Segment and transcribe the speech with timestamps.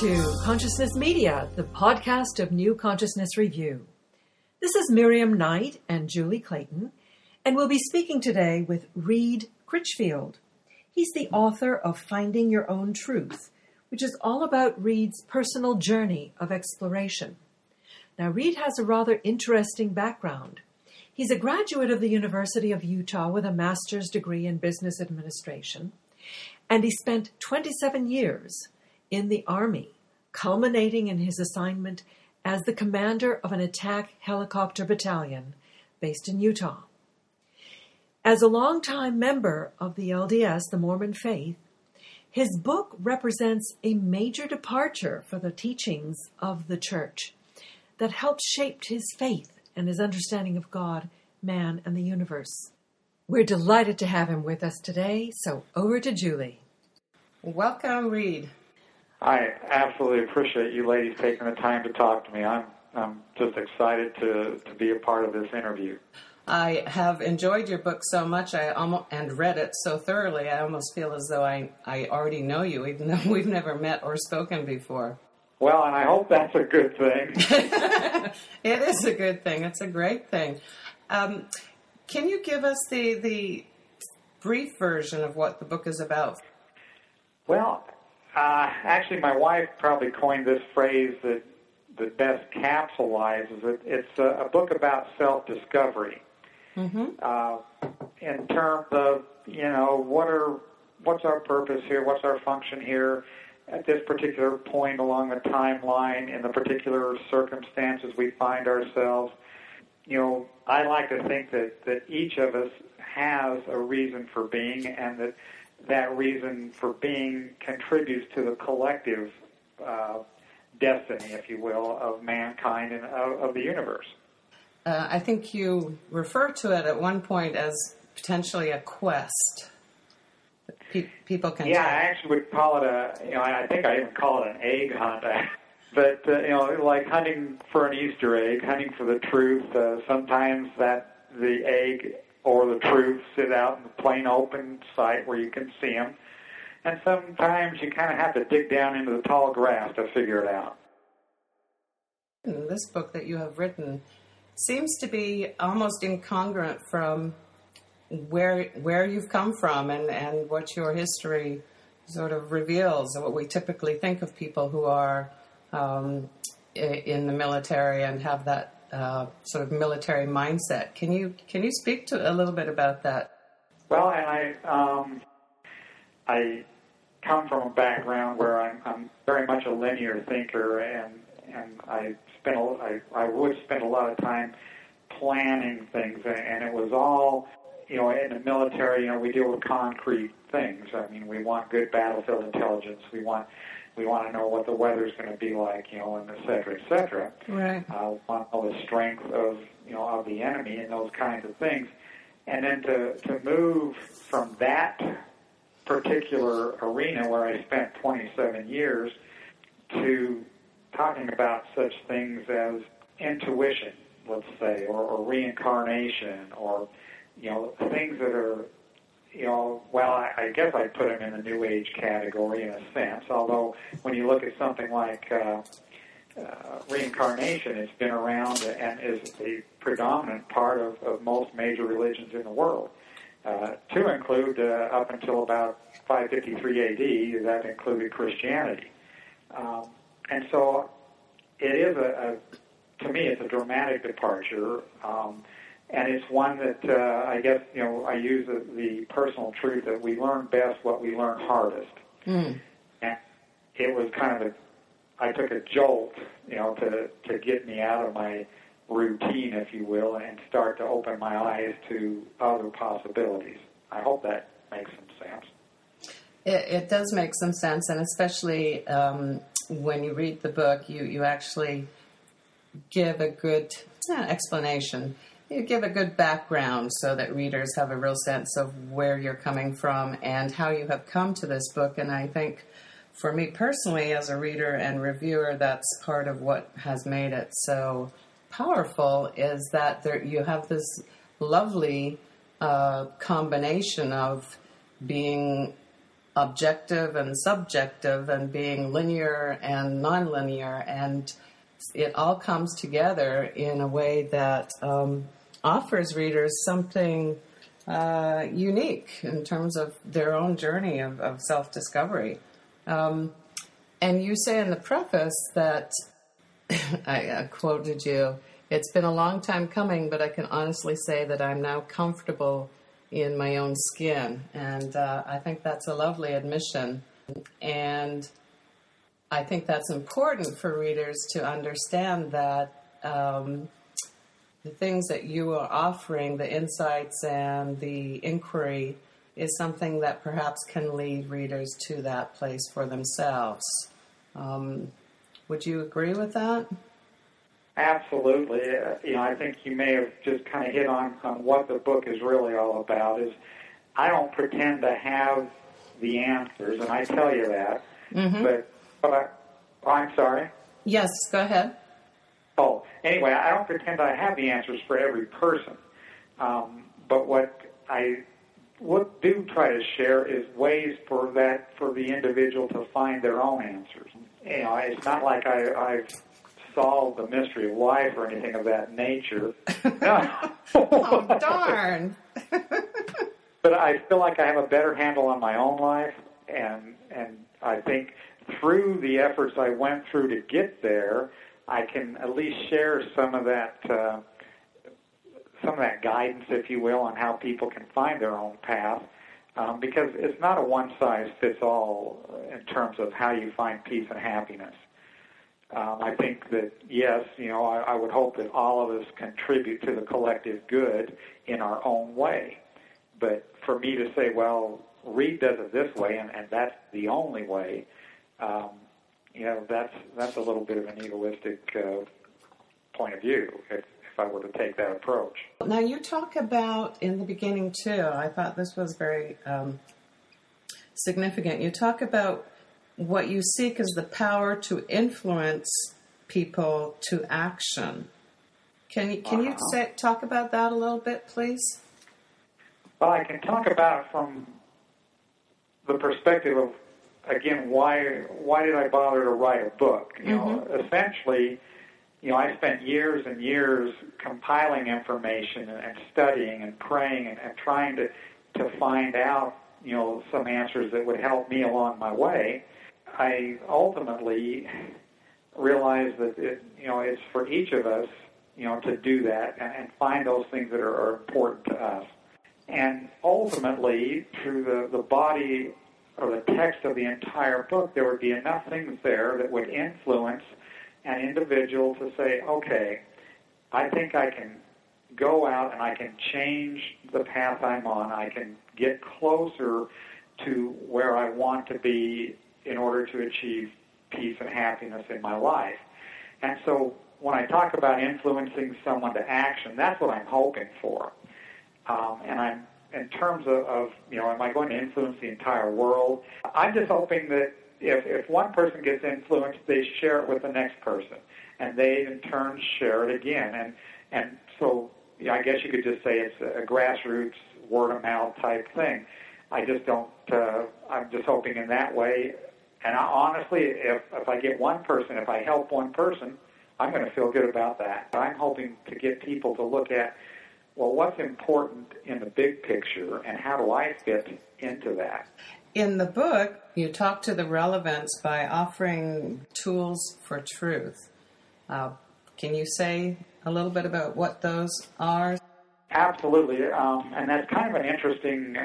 [0.00, 3.86] To Consciousness Media, the podcast of New Consciousness Review.
[4.62, 6.92] This is Miriam Knight and Julie Clayton,
[7.44, 10.38] and we'll be speaking today with Reed Critchfield.
[10.90, 13.50] He's the author of Finding Your Own Truth,
[13.90, 17.36] which is all about Reed's personal journey of exploration.
[18.18, 20.60] Now, Reed has a rather interesting background.
[21.12, 25.92] He's a graduate of the University of Utah with a master's degree in business administration,
[26.70, 28.68] and he spent 27 years
[29.10, 29.90] in the Army,
[30.32, 32.02] culminating in his assignment
[32.44, 35.54] as the commander of an attack helicopter battalion
[36.00, 36.82] based in Utah.
[38.24, 41.56] As a longtime member of the LDS, the Mormon faith,
[42.30, 47.34] his book represents a major departure for the teachings of the church
[47.98, 51.08] that helped shape his faith and his understanding of God,
[51.42, 52.70] man, and the universe.
[53.26, 56.60] We're delighted to have him with us today, so over to Julie.
[57.42, 58.50] Welcome, Reed.
[59.22, 62.44] I absolutely appreciate you ladies taking the time to talk to me.
[62.44, 65.96] I'm I'm just excited to, to be a part of this interview.
[66.48, 70.60] I have enjoyed your book so much I almost, and read it so thoroughly, I
[70.62, 74.16] almost feel as though I, I already know you, even though we've never met or
[74.16, 75.18] spoken before.
[75.60, 77.34] Well, and I hope that's a good thing.
[78.64, 79.62] it is a good thing.
[79.62, 80.60] It's a great thing.
[81.08, 81.46] Um,
[82.08, 83.64] can you give us the, the
[84.40, 86.40] brief version of what the book is about?
[87.46, 87.84] Well,
[88.36, 91.42] uh, actually, my wife probably coined this phrase that
[91.98, 93.80] that best capsulizes it.
[93.84, 96.22] It's a, a book about self-discovery.
[96.76, 97.06] Mm-hmm.
[97.20, 97.58] Uh,
[98.20, 100.60] in terms of you know what are
[101.04, 103.24] what's our purpose here, what's our function here
[103.68, 109.32] at this particular point along the timeline in the particular circumstances we find ourselves.
[110.06, 114.44] You know, I like to think that that each of us has a reason for
[114.44, 115.34] being, and that
[115.88, 119.32] that reason for being contributes to the collective
[119.84, 120.18] uh,
[120.78, 124.06] destiny, if you will, of mankind and of, of the universe.
[124.86, 127.74] Uh, I think you refer to it at one point as
[128.14, 129.70] potentially a quest.
[130.92, 131.66] Pe- people can.
[131.66, 133.14] Yeah, I actually would call it a.
[133.24, 135.24] You know, I think I even call it an egg hunt.
[135.94, 139.74] but uh, you know, like hunting for an Easter egg, hunting for the truth.
[139.74, 142.14] Uh, sometimes that the egg
[142.44, 146.14] or the truth sit out in the plain open sight where you can see them.
[146.84, 150.42] And sometimes you kind of have to dig down into the tall grass to figure
[150.42, 150.76] it out.
[152.44, 154.00] This book that you have written
[154.54, 157.34] seems to be almost incongruent from
[158.08, 161.62] where where you've come from and, and what your history
[162.06, 165.30] sort of reveals, what we typically think of people who are
[165.72, 166.28] um,
[166.74, 170.94] in the military and have that uh, sort of military mindset.
[170.94, 173.32] Can you can you speak to a little bit about that?
[173.88, 175.20] Well, and I um,
[176.28, 176.64] I
[177.22, 181.14] come from a background where I'm, I'm very much a linear thinker, and
[181.52, 184.54] and I spent a, I, I would spend a lot of time
[185.18, 187.48] planning things, and it was all
[187.88, 189.02] you know in the military.
[189.04, 190.86] You know, we deal with concrete things.
[190.94, 193.02] I mean, we want good battlefield intelligence.
[193.12, 193.46] We want
[193.96, 196.38] we want to know what the weather's going to be like, you know, and et
[196.46, 197.32] cetera, et cetera.
[197.48, 197.84] Right.
[197.90, 201.10] Uh, we want to know the strength of, you know, of the enemy and those
[201.18, 201.88] kinds of things.
[202.46, 205.00] And then to, to move from that
[205.84, 209.12] particular arena where I spent 27 years
[209.90, 210.44] to
[210.96, 212.80] talking about such things as
[213.18, 213.92] intuition,
[214.28, 216.88] let's say, or, or reincarnation, or,
[217.40, 218.66] you know, things that are
[219.32, 222.70] you know, well, I, I guess I'd put him in the New Age category in
[222.70, 223.24] a sense.
[223.30, 225.62] Although when you look at something like uh,
[226.38, 232.34] uh, reincarnation, it's been around and is a predominant part of, of most major religions
[232.34, 232.90] in the world.
[233.44, 238.90] Uh, to include uh, up until about 553 AD, that included Christianity.
[239.56, 239.88] Um,
[240.30, 240.90] and so
[241.58, 242.36] it is a,
[243.00, 244.82] a, to me, it's a dramatic departure.
[245.02, 245.42] Um,
[245.92, 249.84] and it's one that uh, I guess you know I use the, the personal truth
[249.86, 251.92] that we learn best what we learn hardest,
[252.26, 252.58] mm.
[253.02, 253.16] and
[253.74, 254.54] it was kind of a
[255.18, 256.14] I took a jolt,
[256.48, 258.46] you know, to to get me out of my
[258.88, 263.58] routine, if you will, and start to open my eyes to other possibilities.
[263.92, 265.44] I hope that makes some sense.
[266.44, 271.04] It, it does make some sense, and especially um, when you read the book, you
[271.04, 271.88] you actually
[272.90, 273.74] give a good
[274.08, 275.16] uh, explanation
[275.50, 279.34] you give a good background so that readers have a real sense of where you're
[279.34, 281.98] coming from and how you have come to this book.
[281.98, 282.64] And I think
[283.12, 287.48] for me personally, as a reader and reviewer, that's part of what has made it
[287.50, 288.12] so
[288.48, 291.02] powerful is that there, you have this
[291.40, 292.18] lovely
[292.60, 294.56] uh, combination of
[295.04, 295.74] being
[296.36, 301.32] objective and subjective and being linear and nonlinear and
[301.94, 305.24] it all comes together in a way that um,
[305.62, 307.36] offers readers something
[307.86, 312.38] uh, unique in terms of their own journey of, of self discovery.
[312.86, 313.32] Um,
[314.00, 315.90] and you say in the preface that
[317.06, 318.36] I, I quoted you.
[318.70, 322.70] It's been a long time coming, but I can honestly say that I'm now comfortable
[323.10, 324.42] in my own skin.
[324.54, 327.02] And uh, I think that's a lovely admission.
[327.60, 328.28] And
[329.30, 333.68] I think that's important for readers to understand that um,
[334.64, 338.96] the things that you are offering, the insights and the inquiry,
[339.36, 343.64] is something that perhaps can lead readers to that place for themselves.
[344.34, 344.88] Um,
[345.48, 346.66] would you agree with that?
[347.76, 348.60] Absolutely.
[348.60, 351.68] Uh, you know, I think you may have just kind of hit on, on what
[351.68, 353.20] the book is really all about.
[353.20, 353.32] Is
[353.96, 355.48] I don't pretend to have
[356.00, 357.82] the answers, and I tell you that.
[358.12, 358.42] Mm-hmm.
[358.42, 358.70] But,
[359.00, 359.26] but I,
[359.84, 360.50] oh, I'm sorry.
[360.84, 361.76] Yes, go ahead.
[362.60, 365.78] Oh, anyway, I don't pretend I have the answers for every person.
[366.38, 368.24] Um, but what I
[368.80, 373.40] would do try to share is ways for that for the individual to find their
[373.40, 374.10] own answers.
[374.44, 376.08] You know, it's not like I, I've
[376.74, 379.54] solved the mystery of life or anything of that nature.
[380.74, 382.14] oh darn!
[383.62, 386.14] but I feel like I have a better handle on my own life,
[386.46, 388.12] and and I think
[388.60, 391.30] through the efforts I went through to get there,
[391.70, 394.20] I can at least share some of that uh,
[395.62, 399.02] some of that guidance, if you will, on how people can find their own path.
[399.56, 403.84] Um, because it's not a one size fits all in terms of how you find
[403.84, 404.74] peace and happiness.
[405.74, 409.06] Um, I think that yes, you know, I, I would hope that all of us
[409.16, 411.16] contribute to the collective good
[411.46, 412.58] in our own way.
[413.20, 417.08] But for me to say, well, Reed does it this way, and, and that's the
[417.08, 417.86] only way,
[418.40, 418.70] um,
[419.34, 422.04] you know, that's that's a little bit of an egoistic uh,
[422.92, 423.50] point of view.
[423.70, 425.36] If, if I were to take that approach.
[425.64, 428.02] Now you talk about in the beginning too.
[428.02, 429.80] I thought this was very um,
[430.94, 431.60] significant.
[431.60, 432.46] You talk about
[432.96, 435.70] what you seek is the power to influence
[436.28, 438.08] people to action.
[438.88, 439.50] Can you can uh-huh.
[439.50, 441.80] you say, talk about that a little bit, please?
[443.00, 444.46] Well, I can talk about it from
[445.86, 446.70] the perspective of
[447.28, 450.14] again, why why did I bother to write a book?
[450.18, 450.72] You mm-hmm.
[450.72, 451.60] know, essentially,
[452.20, 457.38] you know, I spent years and years compiling information and, and studying and praying and,
[457.38, 458.08] and trying to
[458.56, 462.64] to find out, you know, some answers that would help me along my way.
[463.18, 464.68] I ultimately
[465.56, 468.08] realized that it, you know, it's for each of us,
[468.56, 471.74] you know, to do that and, and find those things that are, are important to
[471.74, 472.06] us.
[472.68, 475.70] And ultimately, through the, the body
[476.20, 479.68] or the text of the entire book, there would be enough things there that would
[479.68, 480.42] influence
[481.04, 483.00] an individual to say, okay,
[483.72, 484.56] I think I can
[485.16, 486.80] go out and I can change
[487.12, 488.12] the path I'm on.
[488.12, 489.86] I can get closer
[490.44, 493.70] to where I want to be in order to achieve
[494.10, 495.78] peace and happiness in my life.
[496.42, 501.12] And so when I talk about influencing someone to action, that's what I'm hoping for.
[501.86, 505.28] Um, and I'm in terms of, of, you know, am I going to influence the
[505.28, 506.22] entire world?
[506.54, 510.48] I'm just hoping that if, if one person gets influenced, they share it with the
[510.48, 511.16] next person,
[511.58, 513.54] and they in turn share it again.
[513.54, 513.74] And
[514.12, 517.34] and so yeah, I guess you could just say it's a grassroots
[517.68, 519.06] word of mouth type thing.
[519.50, 520.10] I just don't.
[520.30, 522.34] Uh, I'm just hoping in that way.
[522.84, 526.34] And I, honestly, if if I get one person, if I help one person,
[526.78, 528.08] I'm going to feel good about that.
[528.12, 530.16] I'm hoping to get people to look at
[530.80, 535.28] well, what's important in the big picture, and how do I fit into that?
[535.74, 541.10] In the book, you talk to the relevance by offering tools for truth.
[541.68, 541.90] Uh,
[542.38, 545.36] can you say a little bit about what those are?
[545.90, 548.56] Absolutely, um, and that's kind of an interesting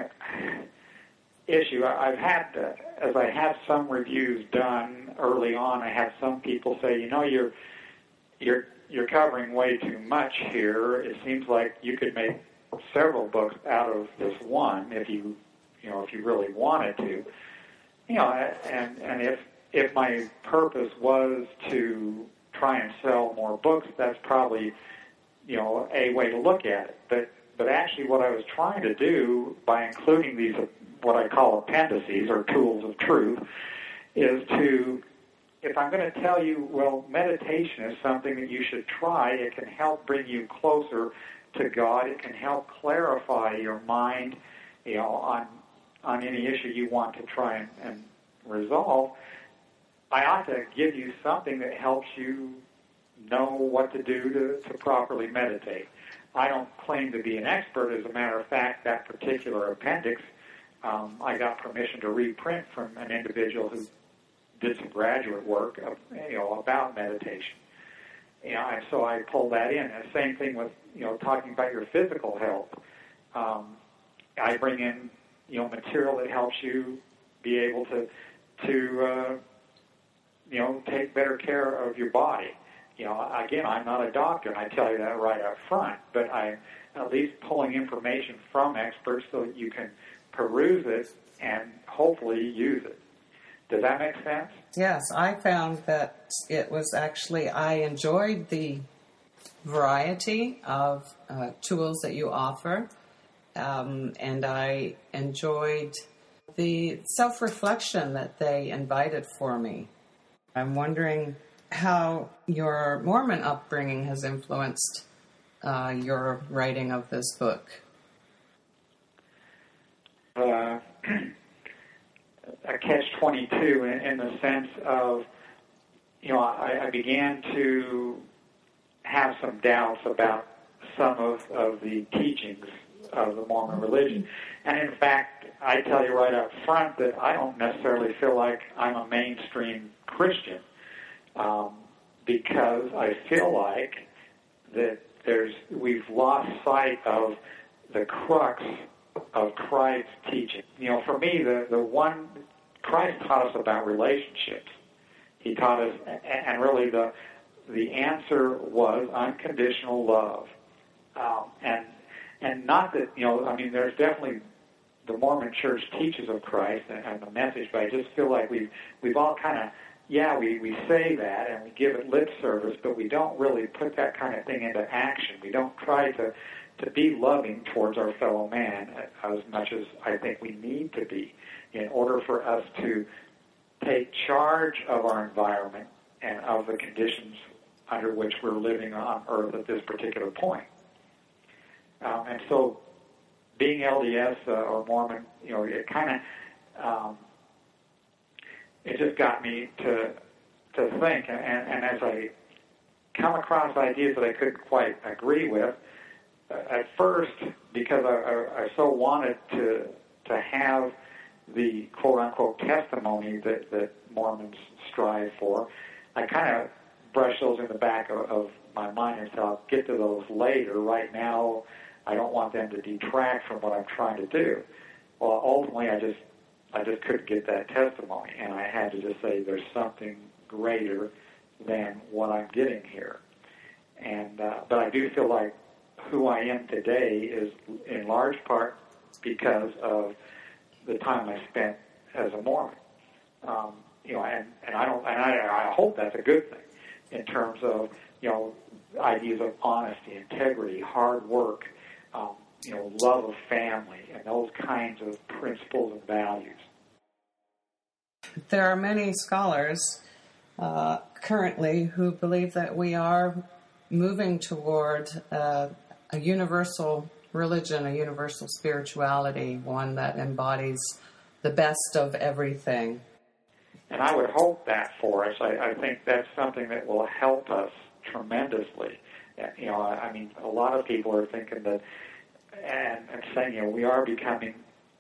[1.47, 1.83] issue.
[1.83, 6.79] I've had, uh, as I have some reviews done early on, I had some people
[6.81, 7.51] say, you know, you're
[8.39, 11.01] you're you're covering way too much here.
[11.01, 12.37] It seems like you could make
[12.93, 15.35] several books out of this one if you,
[15.81, 17.25] you know, if you really wanted to.
[18.07, 18.31] You know,
[18.69, 19.39] and and if
[19.73, 24.73] if my purpose was to try and sell more books, that's probably,
[25.47, 26.99] you know, a way to look at it.
[27.09, 30.55] But but actually, what I was trying to do by including these
[31.01, 33.39] what I call appendices or tools of truth
[34.15, 35.03] is to
[35.65, 39.55] if I'm going to tell you, well, meditation is something that you should try, it
[39.55, 41.11] can help bring you closer
[41.55, 42.07] to God.
[42.07, 44.35] It can help clarify your mind,
[44.85, 45.47] you know, on
[46.05, 48.03] on any issue you want to try and, and
[48.45, 49.11] resolve,
[50.11, 52.53] I ought to give you something that helps you
[53.29, 55.87] know what to do to, to properly meditate.
[56.35, 57.91] I don't claim to be an expert.
[57.91, 60.21] As a matter of fact, that particular appendix,
[60.83, 63.87] um, I got permission to reprint from an individual who
[64.61, 65.97] did some graduate work, of,
[66.29, 67.55] you know, about meditation.
[68.43, 69.85] You know, and so I pulled that in.
[69.85, 72.67] And same thing with you know talking about your physical health.
[73.33, 73.75] Um,
[74.41, 75.09] I bring in
[75.49, 76.99] you know material that helps you
[77.41, 78.07] be able to
[78.67, 79.33] to uh,
[80.51, 82.51] you know take better care of your body.
[82.97, 85.99] You know, again, I'm not a doctor, and I tell you that right up front.
[86.13, 86.57] But I'm
[86.95, 89.89] at least pulling information from experts so that you can
[90.31, 92.97] peruse it and hopefully use it.
[93.75, 94.51] Does that make sense?
[94.77, 98.79] Yes, I found that it was actually, I enjoyed the
[99.65, 102.87] variety of uh, tools that you offer,
[103.57, 105.91] um, and I enjoyed
[106.55, 109.89] the self reflection that they invited for me.
[110.55, 111.35] I'm wondering
[111.69, 115.03] how your Mormon upbringing has influenced
[115.63, 117.81] uh, your writing of this book.
[120.37, 120.79] Uh,
[122.67, 125.25] a catch 22 in, in the sense of,
[126.21, 128.17] you know, I, I began to
[129.03, 130.47] have some doubts about
[130.97, 132.65] some of, of the teachings
[133.13, 134.27] of the Mormon religion.
[134.65, 138.61] And in fact, I tell you right up front that I don't necessarily feel like
[138.77, 140.59] I'm a mainstream Christian
[141.35, 141.75] um,
[142.25, 144.07] because I feel like
[144.73, 147.35] that there's we've lost sight of
[147.93, 148.61] the crux
[149.33, 150.63] of Christ's teaching.
[150.77, 152.27] You know, for me, the the one
[152.85, 154.69] Christ taught us about relationships.
[155.39, 157.11] He taught us, and really the
[157.69, 160.47] the answer was unconditional love,
[161.15, 161.85] um, and
[162.41, 163.45] and not that you know.
[163.45, 164.41] I mean, there's definitely
[165.07, 168.49] the Mormon Church teaches of Christ and, and the message, but I just feel like
[168.49, 168.69] we've
[169.01, 169.69] we've all kind of
[170.07, 173.65] yeah, we, we say that and we give it lip service, but we don't really
[173.65, 175.37] put that kind of thing into action.
[175.41, 176.31] We don't try to,
[176.83, 178.89] to be loving towards our fellow man
[179.23, 181.33] as much as I think we need to be
[181.73, 183.05] in order for us to
[183.83, 185.87] take charge of our environment
[186.21, 187.35] and of the conditions
[187.89, 190.65] under which we're living on earth at this particular point.
[192.01, 192.79] Um, and so
[193.57, 197.17] being LDS uh, or Mormon, you know, it kind of, um,
[198.83, 200.13] it just got me to,
[200.75, 201.25] to think.
[201.29, 202.29] And, and as I
[203.13, 205.75] come across ideas that I couldn't quite agree with,
[206.49, 207.31] at first,
[207.73, 209.87] because I, I, I so wanted to,
[210.25, 210.91] to have
[211.53, 214.55] the quote unquote testimony that, that Mormons
[214.91, 215.67] strive for.
[216.15, 216.69] I kind of
[217.13, 220.23] brush those in the back of, of my mind and say I'll get to those
[220.29, 220.79] later.
[220.79, 221.63] Right now,
[222.07, 224.61] I don't want them to detract from what I'm trying to do.
[225.19, 226.19] Well, ultimately, I just
[226.73, 231.11] I just couldn't get that testimony, and I had to just say there's something greater
[231.65, 233.19] than what I'm getting here.
[233.97, 235.55] And uh, but I do feel like
[236.09, 237.51] who I am today is
[237.87, 238.77] in large part
[239.21, 240.15] because of
[240.85, 241.77] the time I spent
[242.13, 242.75] as a Mormon.
[243.47, 246.59] Um, you know, and, and I don't, and I, I hope that's a good thing
[247.11, 247.89] in terms of
[248.21, 248.53] you know
[248.99, 251.65] ideas of honesty, integrity, hard work,
[252.13, 256.59] um, you know, love of family, and those kinds of principles and values.
[258.49, 260.01] There are many scholars
[260.57, 263.35] uh, currently who believe that we are
[263.89, 265.69] moving toward uh,
[266.11, 270.79] a universal religion, a universal spirituality, one that embodies
[271.41, 273.01] the best of everything.
[273.89, 275.35] And I would hope that for us.
[275.39, 277.71] I, I think that's something that will help us
[278.11, 278.99] tremendously.
[279.41, 281.81] Uh, you know, I mean, a lot of people are thinking that
[282.63, 284.55] and, and saying, you know, we are becoming,